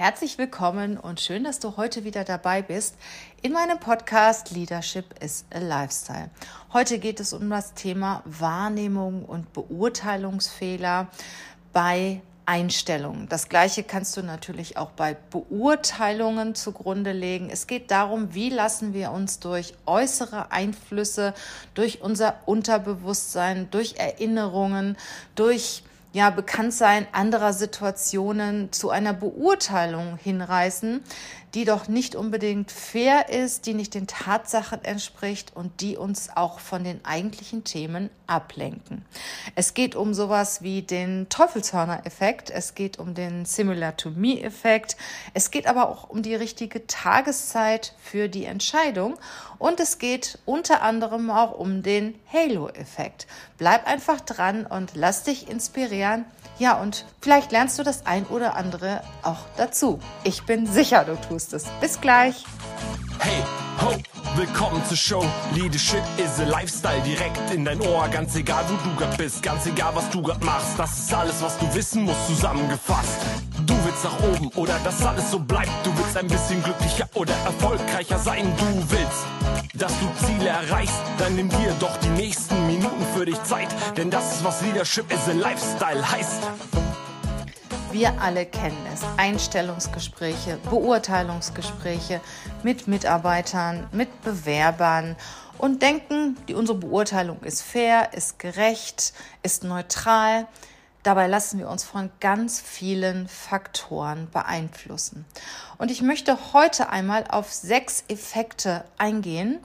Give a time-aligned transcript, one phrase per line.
[0.00, 2.94] Herzlich willkommen und schön, dass du heute wieder dabei bist
[3.42, 6.30] in meinem Podcast Leadership is a Lifestyle.
[6.72, 11.08] Heute geht es um das Thema Wahrnehmung und Beurteilungsfehler
[11.74, 13.28] bei Einstellungen.
[13.28, 17.50] Das gleiche kannst du natürlich auch bei Beurteilungen zugrunde legen.
[17.50, 21.34] Es geht darum, wie lassen wir uns durch äußere Einflüsse,
[21.74, 24.96] durch unser Unterbewusstsein, durch Erinnerungen,
[25.34, 25.82] durch
[26.12, 31.02] ja, Bekanntsein anderer Situationen zu einer Beurteilung hinreißen,
[31.54, 36.60] die doch nicht unbedingt fair ist, die nicht den Tatsachen entspricht und die uns auch
[36.60, 39.04] von den eigentlichen Themen ablenken.
[39.54, 44.96] Es geht um sowas wie den Teufelshörner-Effekt, es geht um den Similar-to-Me-Effekt,
[45.34, 49.16] es geht aber auch um die richtige Tageszeit für die Entscheidung
[49.58, 53.26] und es geht unter anderem auch um den Halo-Effekt.
[53.58, 56.24] Bleib einfach dran und lass dich inspirieren
[56.60, 59.98] ja, und vielleicht lernst du das ein oder andere auch dazu.
[60.22, 61.64] Ich bin sicher, du tust es.
[61.80, 62.44] Bis gleich.
[63.18, 63.42] Hey,
[63.80, 63.94] ho,
[64.36, 65.24] willkommen zur Show.
[65.54, 68.08] Leadership is a Lifestyle direkt in dein Ohr.
[68.08, 70.78] Ganz egal, wo du grad bist, ganz egal, was du grad machst.
[70.78, 73.20] Das ist alles, was du wissen musst, zusammengefasst.
[73.90, 75.68] Willst nach oben oder dass alles so bleibt.
[75.82, 78.44] Du willst ein bisschen glücklicher oder erfolgreicher sein.
[78.56, 79.26] Du willst
[79.74, 84.10] dass du Ziele erreichst, dann nimm dir doch die nächsten Minuten für dich Zeit, denn
[84.10, 86.42] das ist was Leadership is a Lifestyle heißt.
[87.90, 89.00] Wir alle kennen es.
[89.16, 92.20] Einstellungsgespräche, Beurteilungsgespräche
[92.62, 95.16] mit Mitarbeitern, mit Bewerbern
[95.58, 100.46] und denken, die, unsere Beurteilung ist fair, ist gerecht, ist neutral.
[101.02, 105.24] Dabei lassen wir uns von ganz vielen Faktoren beeinflussen.
[105.78, 109.60] Und ich möchte heute einmal auf sechs Effekte eingehen,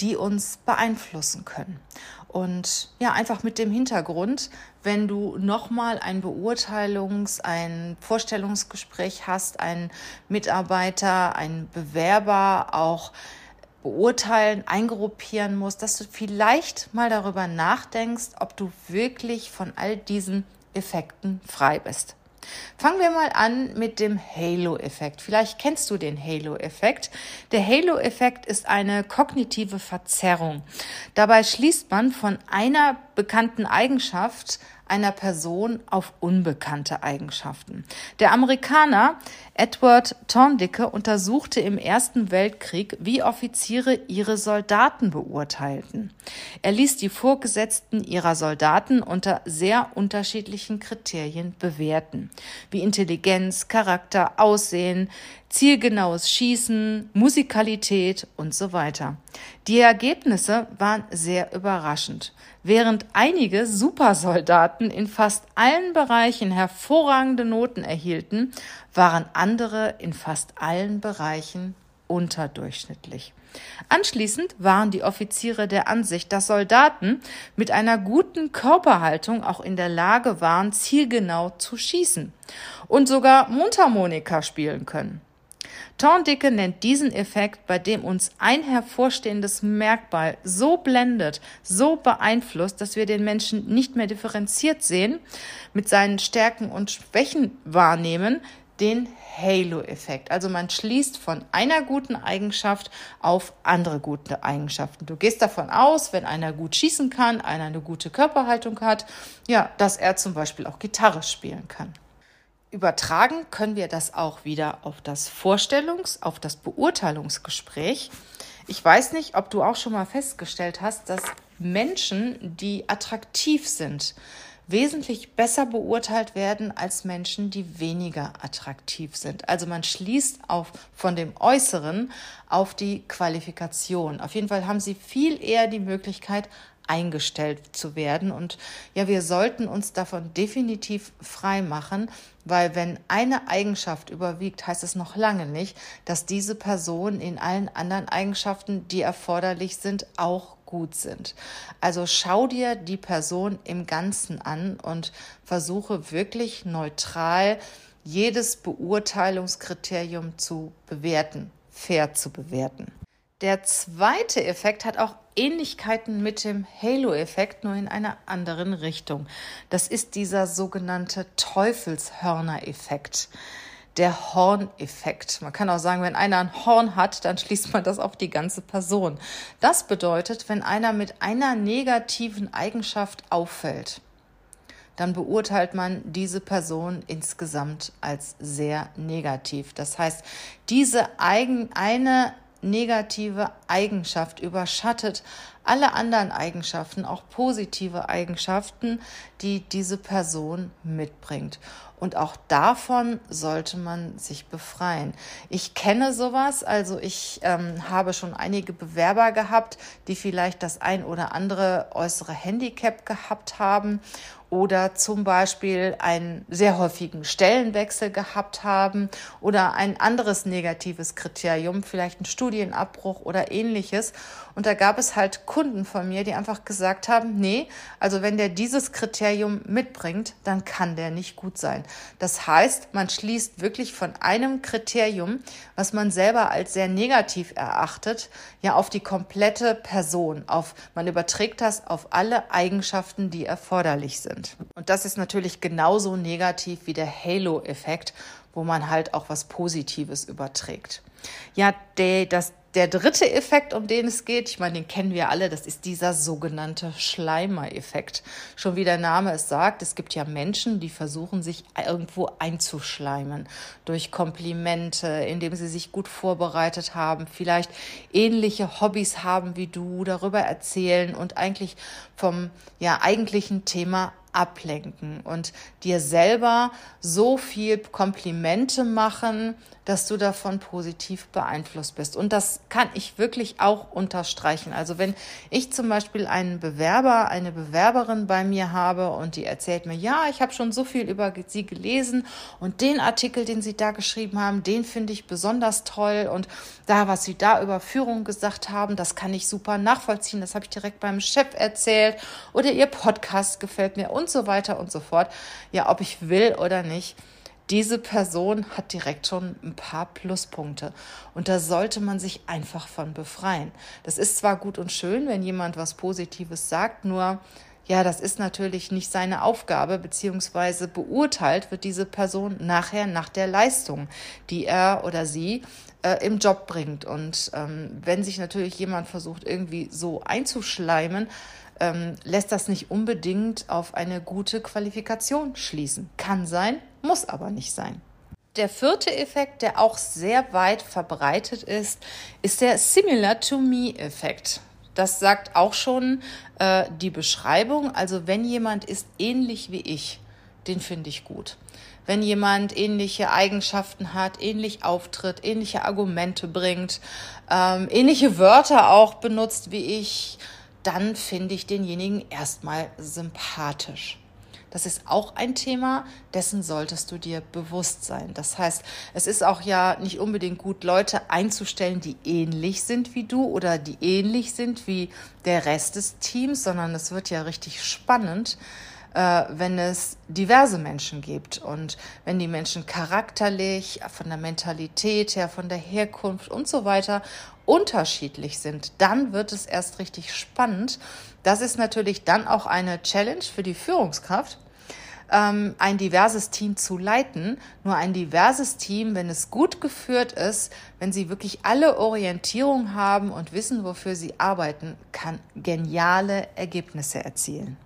[0.00, 1.78] die uns beeinflussen können.
[2.26, 4.50] Und ja, einfach mit dem Hintergrund,
[4.82, 9.90] wenn du nochmal ein Beurteilungs-, ein Vorstellungsgespräch hast, einen
[10.28, 13.12] Mitarbeiter, einen Bewerber auch
[13.82, 20.44] beurteilen, eingruppieren musst, dass du vielleicht mal darüber nachdenkst, ob du wirklich von all diesen
[20.74, 22.16] Effekten frei bist.
[22.78, 25.20] Fangen wir mal an mit dem Halo-Effekt.
[25.20, 27.10] Vielleicht kennst du den Halo-Effekt.
[27.52, 30.62] Der Halo-Effekt ist eine kognitive Verzerrung.
[31.14, 34.58] Dabei schließt man von einer bekannten Eigenschaft
[34.90, 37.84] einer Person auf unbekannte Eigenschaften.
[38.18, 39.16] Der Amerikaner
[39.54, 46.12] Edward Thorndicke untersuchte im Ersten Weltkrieg, wie Offiziere ihre Soldaten beurteilten.
[46.62, 52.30] Er ließ die Vorgesetzten ihrer Soldaten unter sehr unterschiedlichen Kriterien bewerten,
[52.70, 55.08] wie Intelligenz, Charakter, Aussehen,
[55.50, 59.16] zielgenaues Schießen, Musikalität und so weiter.
[59.66, 62.32] Die Ergebnisse waren sehr überraschend.
[62.62, 68.52] Während einige Supersoldaten in fast allen Bereichen hervorragende Noten erhielten,
[68.92, 71.74] waren andere in fast allen Bereichen
[72.06, 73.32] unterdurchschnittlich.
[73.88, 77.20] Anschließend waren die Offiziere der Ansicht, dass Soldaten
[77.56, 82.32] mit einer guten Körperhaltung auch in der Lage waren, zielgenau zu schießen
[82.88, 85.20] und sogar Mundharmonika spielen können.
[85.98, 92.96] Thorndicke nennt diesen Effekt, bei dem uns ein hervorstehendes Merkmal so blendet, so beeinflusst, dass
[92.96, 95.20] wir den Menschen nicht mehr differenziert sehen,
[95.74, 98.40] mit seinen Stärken und Schwächen wahrnehmen,
[98.80, 100.30] den Halo-Effekt.
[100.30, 102.90] Also man schließt von einer guten Eigenschaft
[103.20, 105.06] auf andere gute Eigenschaften.
[105.06, 109.06] Du gehst davon aus, wenn einer gut schießen kann, einer eine gute Körperhaltung hat,
[109.48, 111.92] ja, dass er zum Beispiel auch Gitarre spielen kann.
[112.70, 118.10] Übertragen können wir das auch wieder auf das Vorstellungs-, auf das Beurteilungsgespräch.
[118.68, 121.22] Ich weiß nicht, ob du auch schon mal festgestellt hast, dass
[121.58, 124.14] Menschen, die attraktiv sind,
[124.68, 129.48] wesentlich besser beurteilt werden als Menschen, die weniger attraktiv sind.
[129.48, 132.12] Also man schließt auf von dem Äußeren
[132.48, 134.20] auf die Qualifikation.
[134.20, 136.48] Auf jeden Fall haben sie viel eher die Möglichkeit,
[136.90, 138.32] eingestellt zu werden.
[138.32, 138.58] Und
[138.94, 142.10] ja, wir sollten uns davon definitiv frei machen,
[142.44, 147.68] weil wenn eine Eigenschaft überwiegt, heißt es noch lange nicht, dass diese Person in allen
[147.68, 151.36] anderen Eigenschaften, die erforderlich sind, auch gut sind.
[151.80, 155.12] Also schau dir die Person im Ganzen an und
[155.44, 157.58] versuche wirklich neutral
[158.02, 162.90] jedes Beurteilungskriterium zu bewerten, fair zu bewerten.
[163.40, 169.26] Der zweite Effekt hat auch Ähnlichkeiten mit dem Halo-Effekt, nur in einer anderen Richtung.
[169.70, 173.30] Das ist dieser sogenannte Teufelshörner-Effekt.
[173.96, 175.40] Der Horn-Effekt.
[175.40, 178.28] Man kann auch sagen, wenn einer ein Horn hat, dann schließt man das auf die
[178.28, 179.18] ganze Person.
[179.60, 184.02] Das bedeutet, wenn einer mit einer negativen Eigenschaft auffällt,
[184.96, 189.72] dann beurteilt man diese Person insgesamt als sehr negativ.
[189.72, 190.22] Das heißt,
[190.68, 195.22] diese eigen, eine negative Eigenschaft überschattet
[195.64, 199.00] alle anderen Eigenschaften, auch positive Eigenschaften,
[199.40, 201.58] die diese Person mitbringt.
[202.00, 205.12] Und auch davon sollte man sich befreien.
[205.50, 209.76] Ich kenne sowas, also ich ähm, habe schon einige Bewerber gehabt,
[210.08, 214.00] die vielleicht das ein oder andere äußere Handicap gehabt haben
[214.50, 219.08] oder zum Beispiel einen sehr häufigen Stellenwechsel gehabt haben
[219.40, 224.12] oder ein anderes negatives Kriterium, vielleicht ein Studienabbruch oder ähnliches.
[224.56, 227.68] Und da gab es halt Kunden von mir, die einfach gesagt haben, nee,
[228.00, 231.84] also wenn der dieses Kriterium mitbringt, dann kann der nicht gut sein.
[232.18, 235.40] Das heißt, man schließt wirklich von einem Kriterium,
[235.76, 238.30] was man selber als sehr negativ erachtet,
[238.62, 244.56] ja auf die komplette Person, auf, man überträgt das auf alle Eigenschaften, die erforderlich sind.
[244.74, 248.14] Und das ist natürlich genauso negativ wie der Halo-Effekt,
[248.52, 251.02] wo man halt auch was Positives überträgt.
[251.54, 255.28] Ja, der, das, der dritte Effekt, um den es geht, ich meine, den kennen wir
[255.28, 258.22] alle, das ist dieser sogenannte Schleimer-Effekt.
[258.54, 263.48] Schon wie der Name es sagt, es gibt ja Menschen, die versuchen, sich irgendwo einzuschleimen
[263.84, 267.70] durch Komplimente, indem sie sich gut vorbereitet haben, vielleicht
[268.12, 271.76] ähnliche Hobbys haben wie du, darüber erzählen und eigentlich
[272.14, 279.54] vom ja eigentlichen Thema ablenken und dir selber so viel Komplimente machen,
[279.84, 282.16] dass du davon positiv beeinflusst bist.
[282.16, 284.72] Und das kann ich wirklich auch unterstreichen.
[284.72, 285.14] Also wenn
[285.48, 290.26] ich zum Beispiel einen Bewerber, eine Bewerberin bei mir habe und die erzählt mir, ja,
[290.30, 292.24] ich habe schon so viel über sie gelesen
[292.60, 296.46] und den Artikel, den sie da geschrieben haben, den finde ich besonders toll und
[296.86, 300.40] da, was sie da über Führung gesagt haben, das kann ich super nachvollziehen.
[300.40, 302.16] Das habe ich direkt beim Chef erzählt
[302.52, 305.32] oder ihr Podcast gefällt mir und so weiter und so fort.
[305.72, 307.16] Ja, ob ich will oder nicht
[307.70, 310.92] diese Person hat direkt schon ein paar Pluspunkte.
[311.34, 313.70] Und da sollte man sich einfach von befreien.
[314.02, 317.38] Das ist zwar gut und schön, wenn jemand was Positives sagt, nur
[317.86, 323.46] ja, das ist natürlich nicht seine Aufgabe, beziehungsweise beurteilt wird diese Person nachher nach der
[323.46, 324.06] Leistung,
[324.48, 325.62] die er oder sie
[326.02, 327.04] äh, im Job bringt.
[327.04, 331.26] Und ähm, wenn sich natürlich jemand versucht, irgendwie so einzuschleimen,
[331.80, 336.08] ähm, lässt das nicht unbedingt auf eine gute Qualifikation schließen.
[336.16, 338.00] Kann sein, muss aber nicht sein.
[338.56, 342.00] Der vierte Effekt, der auch sehr weit verbreitet ist,
[342.42, 344.60] ist der Similar to Me-Effekt.
[344.94, 346.20] Das sagt auch schon
[346.58, 347.94] äh, die Beschreibung.
[347.94, 350.20] Also wenn jemand ist ähnlich wie ich,
[350.66, 351.56] den finde ich gut.
[352.06, 357.00] Wenn jemand ähnliche Eigenschaften hat, ähnlich auftritt, ähnliche Argumente bringt,
[357.48, 360.38] ähm, ähnliche Wörter auch benutzt wie ich,
[360.82, 364.18] dann finde ich denjenigen erstmal sympathisch.
[364.70, 368.32] Das ist auch ein Thema, dessen solltest du dir bewusst sein.
[368.34, 368.82] Das heißt,
[369.14, 373.78] es ist auch ja nicht unbedingt gut, Leute einzustellen, die ähnlich sind wie du oder
[373.78, 375.10] die ähnlich sind wie
[375.44, 378.58] der Rest des Teams, sondern es wird ja richtig spannend,
[379.14, 385.48] äh, wenn es diverse Menschen gibt und wenn die Menschen charakterlich, von der Mentalität her,
[385.48, 387.22] von der Herkunft und so weiter
[387.70, 390.98] unterschiedlich sind, dann wird es erst richtig spannend.
[391.44, 394.58] Das ist natürlich dann auch eine Challenge für die Führungskraft,
[395.30, 397.58] ähm, ein diverses Team zu leiten.
[397.84, 403.30] Nur ein diverses Team, wenn es gut geführt ist, wenn sie wirklich alle Orientierung haben
[403.30, 407.76] und wissen, wofür sie arbeiten, kann geniale Ergebnisse erzielen.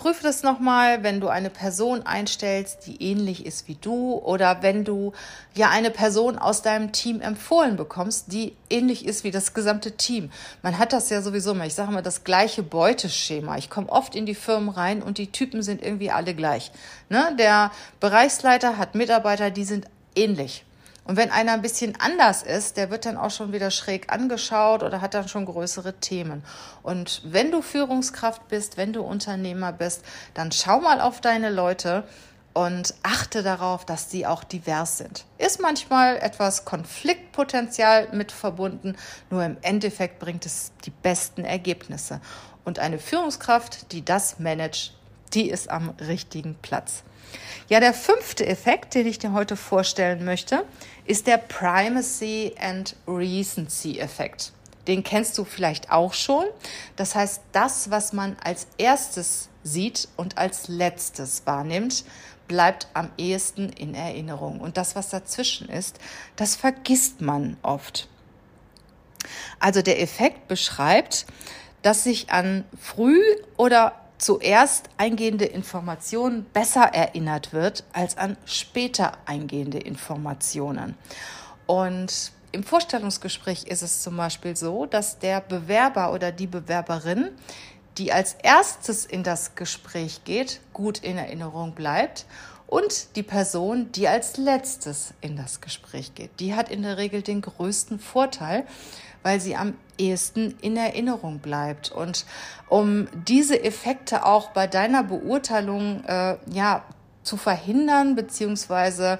[0.00, 4.82] Prüfe das nochmal, wenn du eine Person einstellst, die ähnlich ist wie du oder wenn
[4.82, 5.12] du
[5.54, 10.30] ja eine Person aus deinem Team empfohlen bekommst, die ähnlich ist wie das gesamte Team.
[10.62, 13.58] Man hat das ja sowieso immer, ich sage mal, das gleiche Beuteschema.
[13.58, 16.72] Ich komme oft in die Firmen rein und die Typen sind irgendwie alle gleich.
[17.10, 17.36] Ne?
[17.38, 19.84] Der Bereichsleiter hat Mitarbeiter, die sind
[20.16, 20.64] ähnlich.
[21.04, 24.82] Und wenn einer ein bisschen anders ist, der wird dann auch schon wieder schräg angeschaut
[24.82, 26.44] oder hat dann schon größere Themen.
[26.82, 30.04] Und wenn du Führungskraft bist, wenn du Unternehmer bist,
[30.34, 32.04] dann schau mal auf deine Leute
[32.52, 35.24] und achte darauf, dass sie auch divers sind.
[35.38, 38.96] Ist manchmal etwas Konfliktpotenzial mit verbunden,
[39.30, 42.20] nur im Endeffekt bringt es die besten Ergebnisse.
[42.64, 44.94] Und eine Führungskraft, die das managt,
[45.32, 47.04] die ist am richtigen Platz.
[47.68, 50.64] Ja, der fünfte Effekt, den ich dir heute vorstellen möchte,
[51.04, 54.52] ist der Primacy and Recency Effekt.
[54.86, 56.44] Den kennst du vielleicht auch schon.
[56.96, 62.04] Das heißt, das, was man als erstes sieht und als letztes wahrnimmt,
[62.48, 64.60] bleibt am ehesten in Erinnerung.
[64.60, 66.00] Und das, was dazwischen ist,
[66.34, 68.08] das vergisst man oft.
[69.60, 71.26] Also der Effekt beschreibt,
[71.82, 73.20] dass sich an früh
[73.56, 80.96] oder zuerst eingehende Informationen besser erinnert wird als an später eingehende Informationen.
[81.66, 87.30] Und im Vorstellungsgespräch ist es zum Beispiel so, dass der Bewerber oder die Bewerberin,
[87.96, 92.26] die als erstes in das Gespräch geht, gut in Erinnerung bleibt
[92.66, 96.30] und die Person, die als letztes in das Gespräch geht.
[96.40, 98.64] Die hat in der Regel den größten Vorteil,
[99.22, 101.92] weil sie am ehesten in Erinnerung bleibt.
[101.92, 102.24] Und
[102.68, 106.82] um diese Effekte auch bei deiner Beurteilung äh, ja,
[107.22, 109.18] zu verhindern bzw.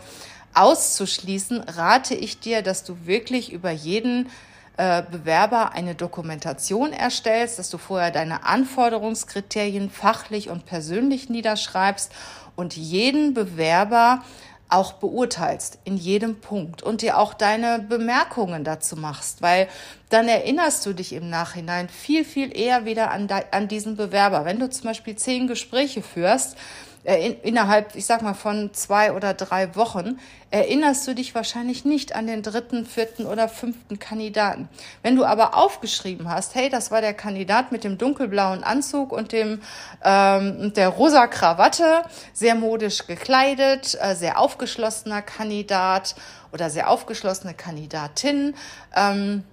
[0.54, 4.28] auszuschließen, rate ich dir, dass du wirklich über jeden
[4.76, 12.10] äh, Bewerber eine Dokumentation erstellst, dass du vorher deine Anforderungskriterien fachlich und persönlich niederschreibst
[12.56, 14.22] und jeden Bewerber
[14.70, 19.68] auch beurteilst in jedem Punkt und dir auch deine Bemerkungen dazu machst, weil
[20.08, 24.44] dann erinnerst du dich im Nachhinein viel, viel eher wieder an, an diesen Bewerber.
[24.44, 26.56] Wenn du zum Beispiel zehn Gespräche führst,
[27.04, 30.18] innerhalb, ich sag mal, von zwei oder drei Wochen
[30.50, 34.68] erinnerst du dich wahrscheinlich nicht an den dritten, vierten oder fünften Kandidaten.
[35.02, 39.32] Wenn du aber aufgeschrieben hast, hey, das war der Kandidat mit dem dunkelblauen Anzug und
[39.32, 39.62] dem
[40.04, 42.02] ähm, der rosa Krawatte,
[42.34, 46.16] sehr modisch gekleidet, äh, sehr aufgeschlossener Kandidat
[46.52, 48.54] oder sehr aufgeschlossene Kandidatin.
[48.94, 49.44] Ähm,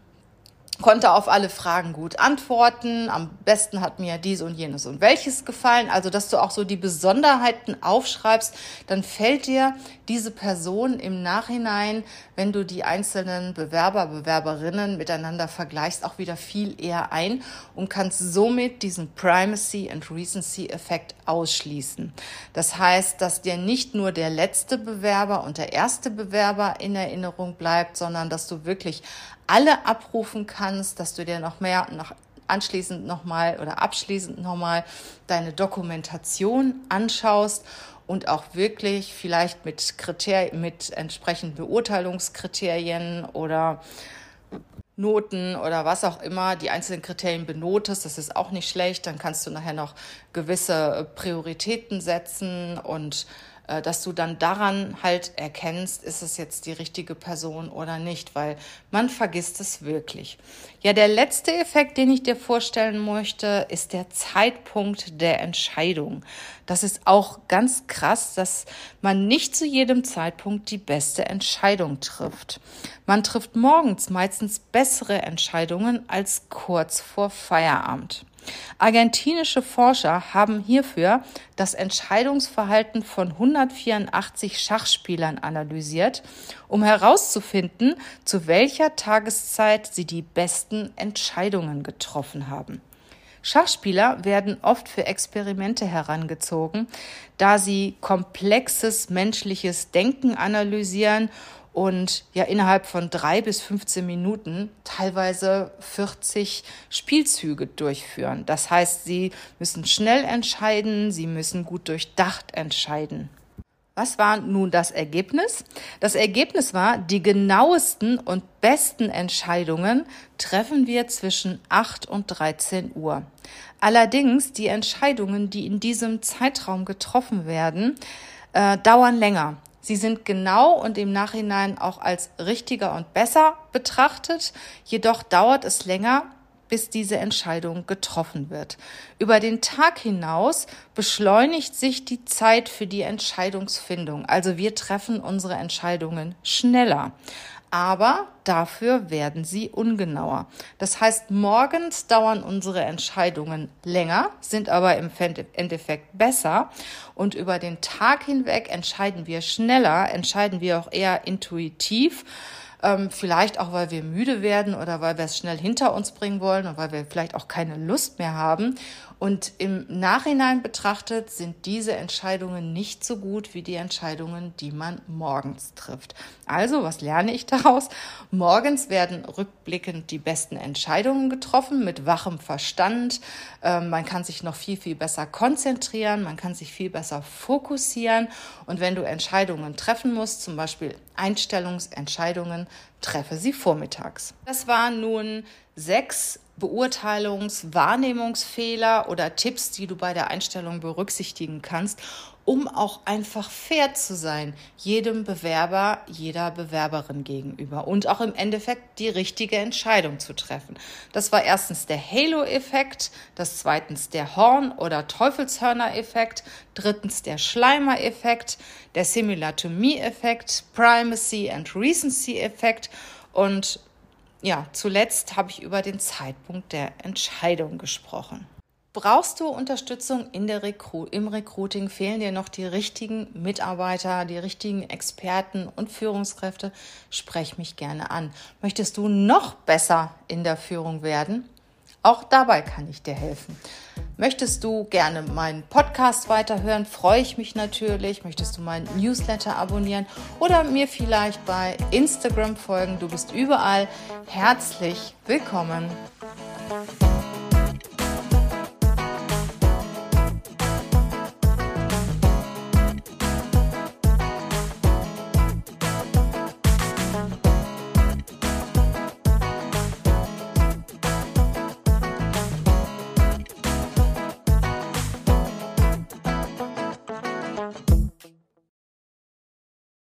[0.82, 3.10] konnte auf alle Fragen gut antworten.
[3.10, 5.90] Am besten hat mir dies und jenes und welches gefallen.
[5.90, 8.54] Also, dass du auch so die Besonderheiten aufschreibst,
[8.88, 9.76] dann fällt dir
[10.08, 12.04] diese Person im Nachhinein,
[12.36, 17.44] wenn du die einzelnen Bewerber, Bewerberinnen miteinander vergleichst, auch wieder viel eher ein
[17.76, 22.14] und kannst somit diesen Primacy and Recency Effekt ausschließen.
[22.54, 27.56] Das heißt, dass dir nicht nur der letzte Bewerber und der erste Bewerber in Erinnerung
[27.56, 29.02] bleibt, sondern dass du wirklich
[29.48, 32.13] alle abrufen kannst, dass du dir noch mehr noch
[32.48, 34.86] anschließend nochmal oder abschließend nochmal
[35.27, 37.66] deine Dokumentation anschaust
[38.08, 43.82] und auch wirklich vielleicht mit Kriterien, mit entsprechenden Beurteilungskriterien oder
[44.96, 49.06] Noten oder was auch immer die einzelnen Kriterien benotest, das ist auch nicht schlecht.
[49.06, 49.94] Dann kannst du nachher noch
[50.34, 53.27] gewisse Prioritäten setzen und
[53.68, 58.56] dass du dann daran halt erkennst, ist es jetzt die richtige Person oder nicht, weil
[58.92, 60.38] man vergisst es wirklich.
[60.82, 66.24] Ja, der letzte Effekt, den ich dir vorstellen möchte, ist der Zeitpunkt der Entscheidung.
[66.66, 68.66] Das ist auch ganz krass, dass
[69.02, 72.62] man nicht zu jedem Zeitpunkt die beste Entscheidung trifft.
[73.06, 78.26] Man trifft morgens meistens bessere Entscheidungen als kurz vor Feierabend.
[78.77, 81.22] Argentinische Forscher haben hierfür
[81.56, 86.24] das Entscheidungsverhalten von 184 Schachspielern analysiert,
[86.67, 92.82] um herauszufinden, zu welcher Tageszeit sie die besten Entscheidungen getroffen haben.
[93.41, 96.88] Schachspieler werden oft für Experimente herangezogen,
[97.38, 101.29] da sie komplexes menschliches Denken analysieren
[101.78, 108.48] und ja innerhalb von drei bis 15 Minuten teilweise 40 Spielzüge durchführen.
[108.48, 113.30] Das heißt, sie müssen schnell entscheiden, sie müssen gut durchdacht entscheiden.
[113.94, 115.66] Was war nun das Ergebnis?
[116.00, 120.08] Das Ergebnis war, die genauesten und besten Entscheidungen
[120.40, 123.22] treffen wir zwischen 8 und 13 Uhr.
[123.80, 128.00] Allerdings die Entscheidungen, die in diesem Zeitraum getroffen werden,
[128.54, 129.58] äh, dauern länger.
[129.88, 134.51] Sie sind genau und im Nachhinein auch als richtiger und besser betrachtet,
[134.84, 136.25] jedoch dauert es länger,
[136.67, 138.77] bis diese Entscheidung getroffen wird.
[139.17, 144.25] Über den Tag hinaus beschleunigt sich die Zeit für die Entscheidungsfindung.
[144.25, 147.13] Also wir treffen unsere Entscheidungen schneller
[147.72, 150.48] aber dafür werden sie ungenauer.
[150.78, 155.10] Das heißt, morgens dauern unsere Entscheidungen länger, sind aber im
[155.54, 156.70] Endeffekt besser
[157.14, 162.24] und über den Tag hinweg entscheiden wir schneller, entscheiden wir auch eher intuitiv.
[162.84, 166.40] Ähm, vielleicht auch, weil wir müde werden oder weil wir es schnell hinter uns bringen
[166.40, 168.76] wollen und weil wir vielleicht auch keine Lust mehr haben.
[169.20, 175.02] Und im Nachhinein betrachtet sind diese Entscheidungen nicht so gut wie die Entscheidungen, die man
[175.08, 176.14] morgens trifft.
[176.46, 177.90] Also, was lerne ich daraus?
[178.30, 183.20] Morgens werden rückblickend die besten Entscheidungen getroffen mit wachem Verstand.
[183.64, 188.28] Ähm, man kann sich noch viel, viel besser konzentrieren, man kann sich viel besser fokussieren.
[188.68, 192.68] Und wenn du Entscheidungen treffen musst, zum Beispiel Einstellungsentscheidungen,
[193.02, 194.34] treffe sie vormittags.
[194.46, 195.44] Das waren nun
[195.76, 202.00] sechs Beurteilungs-, Wahrnehmungsfehler oder Tipps, die du bei der Einstellung berücksichtigen kannst,
[202.48, 209.00] um auch einfach fair zu sein, jedem Bewerber, jeder Bewerberin gegenüber und auch im Endeffekt
[209.00, 210.78] die richtige Entscheidung zu treffen.
[211.12, 218.58] Das war erstens der Halo-Effekt, das zweitens der Horn- oder Teufelshörner-Effekt, drittens der Schleimer-Effekt,
[218.96, 222.90] der Simulatomie-Effekt, Primacy and Recency-Effekt
[223.34, 223.82] und
[224.48, 228.48] ja, zuletzt habe ich über den Zeitpunkt der Entscheidung gesprochen.
[228.94, 231.89] Brauchst du Unterstützung in der Recru im Recruiting?
[231.89, 236.72] Fehlen dir noch die richtigen Mitarbeiter, die richtigen Experten und Führungskräfte?
[237.10, 238.34] Sprech mich gerne an.
[238.62, 241.48] Möchtest du noch besser in der Führung werden?
[242.08, 243.58] Auch dabei kann ich dir helfen.
[244.16, 248.24] Möchtest du gerne meinen Podcast weiterhören, freue ich mich natürlich.
[248.24, 250.06] Möchtest du meinen Newsletter abonnieren
[250.40, 252.98] oder mir vielleicht bei Instagram folgen?
[253.02, 253.90] Du bist überall
[254.26, 255.90] herzlich willkommen.